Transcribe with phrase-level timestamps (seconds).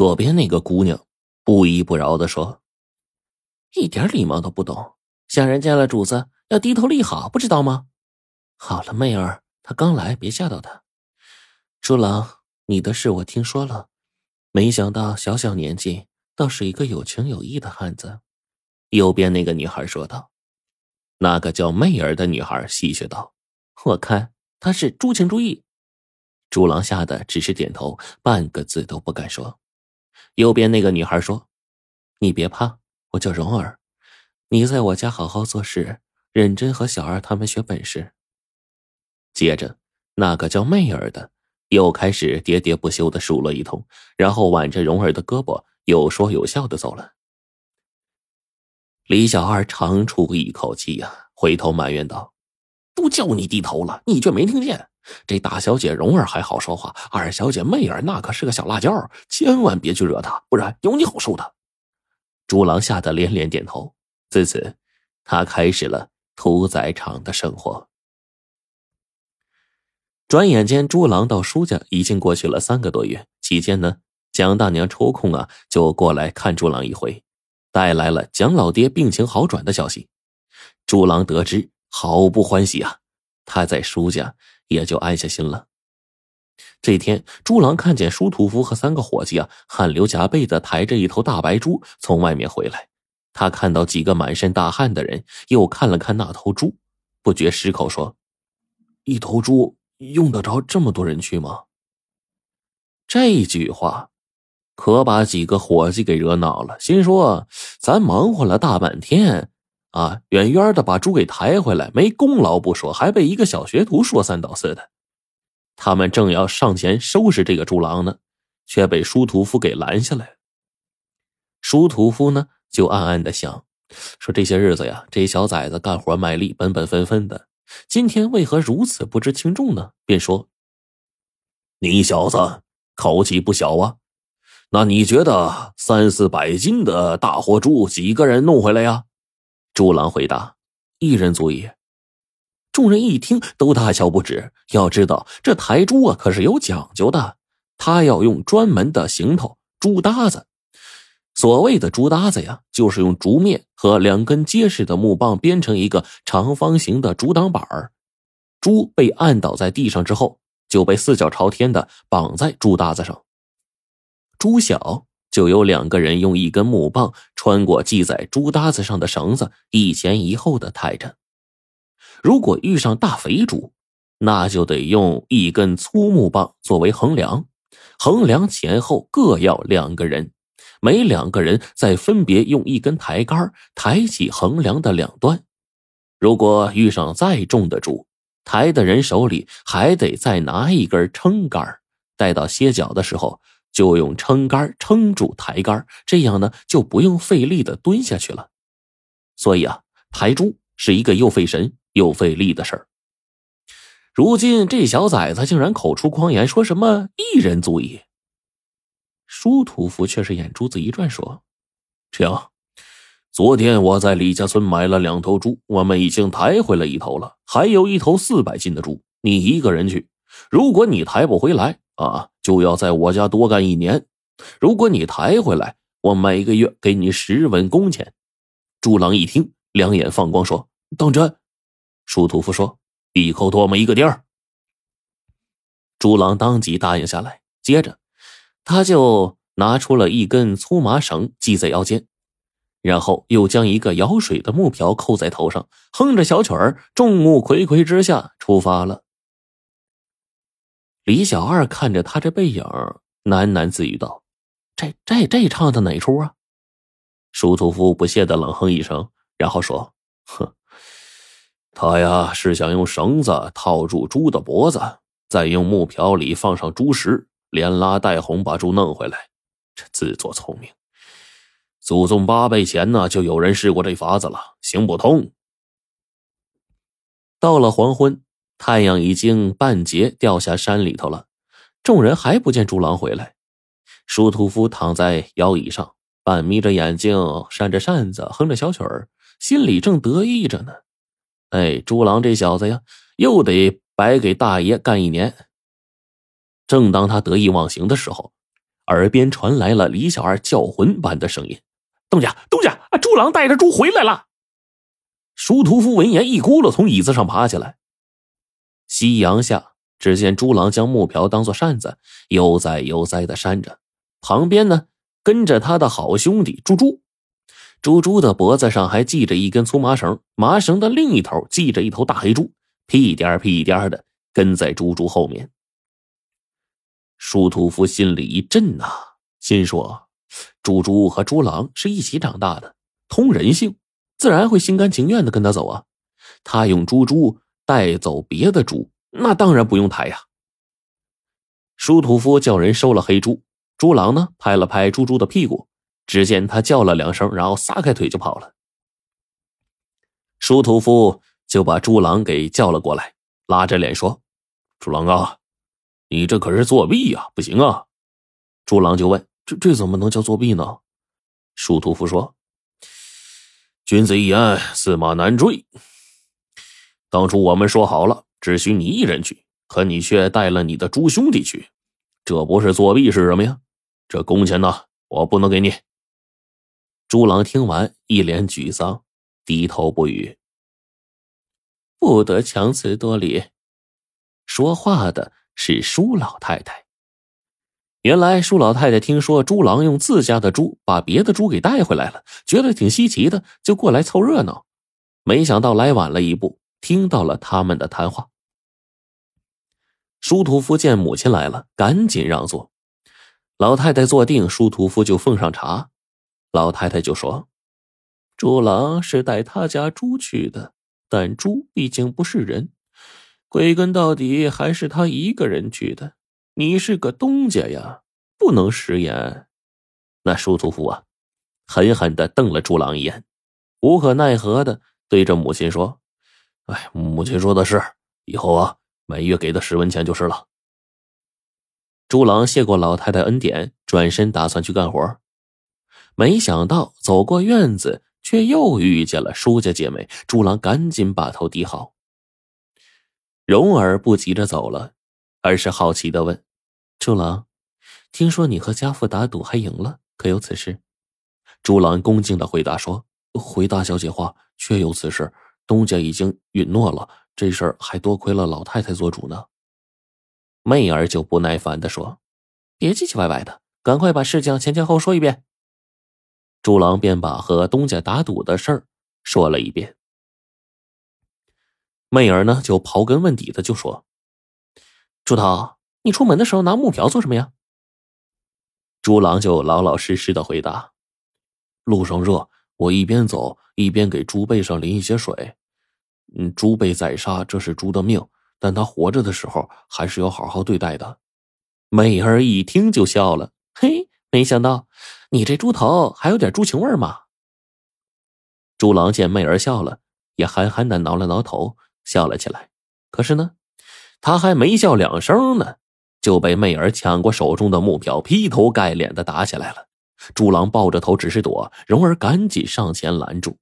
[0.00, 1.06] 左边那个姑娘
[1.44, 2.62] 不依不饶的说
[3.76, 4.94] ：“一点礼貌都不懂，
[5.28, 7.88] 下人见了主子要低头立好，不知道吗？”
[8.56, 10.84] 好了，媚儿，他刚来，别吓到他。
[11.82, 13.88] 朱郎，你的事我听说了，
[14.52, 18.20] 没想到小小年纪倒是一个有情有义的汉子。
[18.88, 20.30] 右边那个女孩说道
[21.20, 23.34] ：“那个叫媚儿的女孩戏谑道
[23.84, 25.62] ：‘我看她是朱情朱义。’
[26.48, 29.59] 朱郎吓得只是点头，半个字都不敢说。
[30.40, 31.48] 右边那个女孩说
[32.20, 32.78] ：‘你别怕，
[33.10, 33.78] 我叫蓉儿，
[34.48, 36.00] 你在我家好好做事，
[36.32, 38.14] 认真和小二他们学本事。’
[39.34, 39.76] 接着，
[40.14, 41.30] 那个叫媚儿的
[41.68, 43.86] 又开始喋喋不休的数落一通，
[44.16, 47.12] 然后挽着蓉儿的胳膊，有说有笑的走了。”
[49.04, 52.32] 李小二长出一口气呀，回头埋怨道
[52.94, 54.88] ：“都叫你低头了，你却没听见。
[55.26, 61.54] 这大小姐蓉儿还好说话，二小姐媚儿那可是个小辣椒，千万别去惹她，不然有你好受的。”
[62.46, 63.94] 朱郎吓得连连点头。
[64.28, 64.76] 自此，
[65.24, 67.88] 他开始了屠宰场的生活。
[70.28, 73.96] 转眼间，朱郎到舒家已经过去了三个多月，期间呢，
[74.30, 77.24] 蒋大娘抽空啊，就过来看朱郎一回。
[77.72, 80.08] 带来了蒋老爹病情好转的消息，
[80.86, 82.98] 朱郎得知好不欢喜啊！
[83.44, 84.34] 他在舒家
[84.68, 85.66] 也就安下心了。
[86.80, 92.88] 这天，朱郎看见舒屠夫和三个伙计啊，汗流浃背的抬着一头大白猪从外面回来。
[93.32, 96.76] 他看到几个满身大汗的人，又看了看那头猪，
[97.22, 98.16] 不觉失口说
[99.04, 101.64] ：“一头猪用得着这么多人去吗？”
[103.06, 104.08] 这句话。
[104.76, 107.46] 可把几个伙计给惹恼了，心说
[107.78, 109.49] ：“咱忙活了大半天，
[109.90, 114.90] 啊，远远的把猪给抬回来，没功劳不说，还被一个小学徒说三道四的。”
[115.76, 118.18] 他们正要上前收拾这个猪郎呢，
[118.66, 120.36] 却被舒屠夫给拦下来。
[121.62, 123.64] 舒屠夫呢，就暗暗的想
[124.20, 127.48] ：“说这些日子呀，这小崽子干活卖力，本本分分的，
[127.88, 130.48] 今天为何如此不知轻重呢？”便说
[131.80, 132.62] ：“你小子
[132.94, 133.96] 口气不小啊。”
[134.72, 139.04] 那你觉得三四百斤的大活猪几个人弄回来呀？
[139.80, 140.56] 猪郎回答
[141.00, 141.70] ：“一人足矣。”
[142.70, 144.52] 众人一听都大笑不止。
[144.72, 147.38] 要知道这抬猪啊可是有讲究的，
[147.78, 150.46] 他要用专门的行头猪搭子。
[151.34, 157.90] 所谓的猪搭子呀，就是用竹篾和两根结实的木棒编成一个长方形的竹挡板儿。
[158.60, 163.22] 猪被按倒在地上之后，就被四脚朝天的绑在猪搭子上。
[164.38, 171.16] 猪小就有两个人用一根木棒穿过系在猪搭子上的绳子，一前一后的抬着。
[172.22, 173.72] 如果遇上大肥猪，
[174.18, 177.46] 那就得用一根粗木棒作为横梁，
[177.98, 180.32] 横梁前后各要两个人，
[180.82, 185.44] 每两个人再分别用一根抬杆抬起横梁的两端。
[186.18, 188.06] 如果遇上再重的猪，
[188.44, 191.78] 抬的人手里还得再拿一根撑杆，
[192.16, 193.40] 待到歇脚的时候。
[193.72, 198.50] 就用撑杆撑住抬杆，这样呢就不用费力的蹲下去了。
[199.36, 202.86] 所以啊，抬猪是一个又费神又费力的事儿。
[204.12, 208.00] 如今这小崽子竟然口出狂言，说什么一人足矣。
[209.26, 211.42] 舒屠夫却是眼珠子一转，说
[212.10, 212.50] ：“这样，
[213.30, 220.08] 昨天我在李家村买了两头猪，我们已经抬回来一头了，还有一头四百斤的猪，你一个人去。
[220.50, 224.06] 如果你抬不回来。”啊，就要在我家多干一年。
[224.60, 228.14] 如果你抬回来，我每个月给你十文工钱。
[228.80, 231.36] 朱郎一听，两眼放光，说：“当真？”
[232.06, 232.78] 舒屠夫说
[233.12, 234.24] ：“一口唾沫一个钉儿。”
[235.98, 237.42] 朱郎当即答应下来。
[237.62, 237.98] 接着，
[238.64, 242.06] 他就拿出了一根粗麻绳系在腰间，
[242.80, 249.04] 然后又将一个舀水的木瓢扣在头上，哼着小曲儿，众目睽睽之下出发了。
[251.10, 252.62] 李小二看着他这背影，
[253.24, 254.22] 喃喃自语道
[254.76, 256.34] ：“这、这、这唱的哪出啊？”
[257.34, 259.92] 舒屠夫不屑的冷哼一声，然后说
[260.24, 260.54] ：“哼，
[261.72, 264.78] 他呀是想用绳子套住猪的脖子，
[265.28, 269.30] 再用木瓢里放上猪食，连拉带哄把猪弄回来。
[269.74, 270.70] 这自作聪明。
[271.80, 275.32] 祖宗八辈前呢就有人试过这法子了，行不通。”
[277.40, 278.22] 到了黄昏。
[278.62, 281.24] 太阳已经半截掉下山里头了，
[281.82, 283.32] 众人还不见猪郎回来。
[284.06, 287.16] 舒屠夫躺在摇椅上，半眯着眼睛，
[287.48, 289.08] 扇着扇子，哼着小曲儿，
[289.38, 290.74] 心里正得意着呢。
[291.48, 292.82] 哎，猪郎这小子呀，
[293.16, 295.34] 又得白给大爷干一年。
[296.66, 298.34] 正当他得意忘形的时候，
[298.88, 301.58] 耳边传来了李小二叫魂般的声音
[302.10, 304.26] ：“东家，东家，猪狼带着猪回来了！”
[305.34, 307.78] 舒屠夫闻言，一咕噜从椅子上爬起来。
[309.00, 311.96] 夕阳下，只见猪郎将木瓢当做扇子，
[312.28, 313.78] 悠哉悠哉的扇着，
[314.20, 314.88] 旁边呢
[315.22, 317.00] 跟着他的好兄弟猪猪。
[317.80, 322.52] 猪猪的脖子上还系着一根粗麻绳，麻绳的另一头系着一头大黑猪，
[322.86, 324.04] 屁颠屁颠的
[324.34, 325.50] 跟在猪猪后面。
[327.16, 328.84] 舒屠夫心里一震呐，
[329.40, 330.08] 心说：
[330.62, 332.74] 猪猪和猪狼是一起长大的，
[333.08, 333.76] 通人性，
[334.18, 335.84] 自然会心甘情愿的跟他走啊。
[336.44, 337.38] 他用猪猪
[337.70, 340.22] 带走别的猪，那当然不用抬呀。
[341.76, 343.44] 舒屠夫叫人收了黑猪，
[343.78, 345.68] 猪狼呢拍了拍猪猪的屁股。
[346.04, 348.56] 只见他叫了两声，然后撒开腿就跑了。
[350.40, 353.14] 舒屠夫就把猪狼给叫了过来，
[353.46, 354.20] 拉着脸说
[354.80, 355.36] ：“猪狼啊，
[356.08, 357.84] 你这可是作弊呀，不行啊！”
[358.66, 360.78] 猪狼就问：“这这怎么能叫作弊呢？”
[361.54, 362.34] 舒屠夫说
[363.86, 365.64] ：“君子一言，驷马难追。
[367.10, 371.68] 当初我们说好了，只许你一人去，可你却带了你的猪兄弟去，
[372.24, 373.60] 这不是作弊是什么呀？
[374.08, 375.74] 这工钱呢，我不能给你。”
[377.08, 379.02] 猪郎听完，一脸沮丧，
[379.44, 380.38] 低头不语。
[381.98, 383.46] 不得强词夺理。
[384.46, 386.86] 说话的是舒老太太。
[388.02, 394.64] 原来舒老太太听说猪郎用自家的猪把别的猪给带回来了，觉得挺稀奇的，就过来凑热闹。
[395.24, 398.28] 没想到来晚了一步，听到了他们的谈话。
[400.20, 402.70] 舒屠夫见母亲来了，赶紧让座。
[403.56, 405.90] 老太太坐定，舒屠夫就奉上茶。
[406.52, 407.48] 老太太就说
[408.36, 410.74] ：“猪郎是带他家猪去的，
[411.08, 412.70] 但猪毕竟不是人，
[413.48, 416.14] 归根到底还是他一个人去的。
[416.54, 418.02] 你是个东家呀，
[418.36, 419.46] 不能食言。”
[420.24, 421.04] 那舒屠夫啊，
[421.66, 423.24] 狠狠的瞪了猪郎一眼，
[423.80, 426.00] 无可奈何的对着母亲说
[426.70, 427.82] ：“哎，母亲说的是，
[428.24, 428.76] 以后啊，
[429.06, 430.46] 每月给他十文钱就是了。”
[432.08, 435.18] 朱郎谢过老太太恩典，转身打算去干活。
[436.16, 440.08] 没想到走过院子，却又遇见了舒家姐妹。
[440.26, 441.94] 朱郎赶紧把头低好。
[443.46, 444.92] 蓉儿不急着走了，
[445.42, 446.44] 而是好奇的问
[446.98, 447.46] ：“朱郎，
[448.12, 450.80] 听说你和家父打赌还赢了，可有此事？”
[451.62, 455.32] 朱郎恭敬的回答说：“回大小姐话，确有此事。
[455.70, 459.44] 东家已经允诺了，这事儿还多亏了老太太做主呢。”
[460.64, 462.18] 媚儿就不耐烦的说
[462.76, 465.44] ：“别唧唧歪歪的，赶快把事情前前后说一遍。”
[466.60, 468.86] 朱郎便把和东家打赌的事儿
[469.22, 469.96] 说了一遍。
[472.08, 474.04] 媚儿呢，就刨根问底的就说
[475.24, 477.52] ：“朱涛，你出门的时候拿木瓢做什么呀？”
[479.00, 480.92] 朱郎就老老实实的回答
[481.84, 485.56] ：“路上热，我一边走一边给猪背上淋一些水。
[486.36, 488.24] 嗯，猪被宰杀，这是猪的命，
[488.58, 491.18] 但他活着的时候还是要好好对待的。”
[491.88, 494.86] 媚儿一听就笑了：“嘿，没想到。”
[495.32, 497.18] 你这猪头还有点猪情味吗？
[498.78, 500.00] 猪狼见媚儿笑了，
[500.34, 502.70] 也憨憨的挠了挠头，笑了起来。
[503.12, 503.52] 可是呢，
[504.20, 505.76] 他还没笑两声呢，
[506.20, 509.86] 就被媚儿抢过手中的木瓢，劈头盖脸的打起来了。
[510.34, 513.56] 猪狼抱着头只是躲，蓉儿赶紧上前拦住。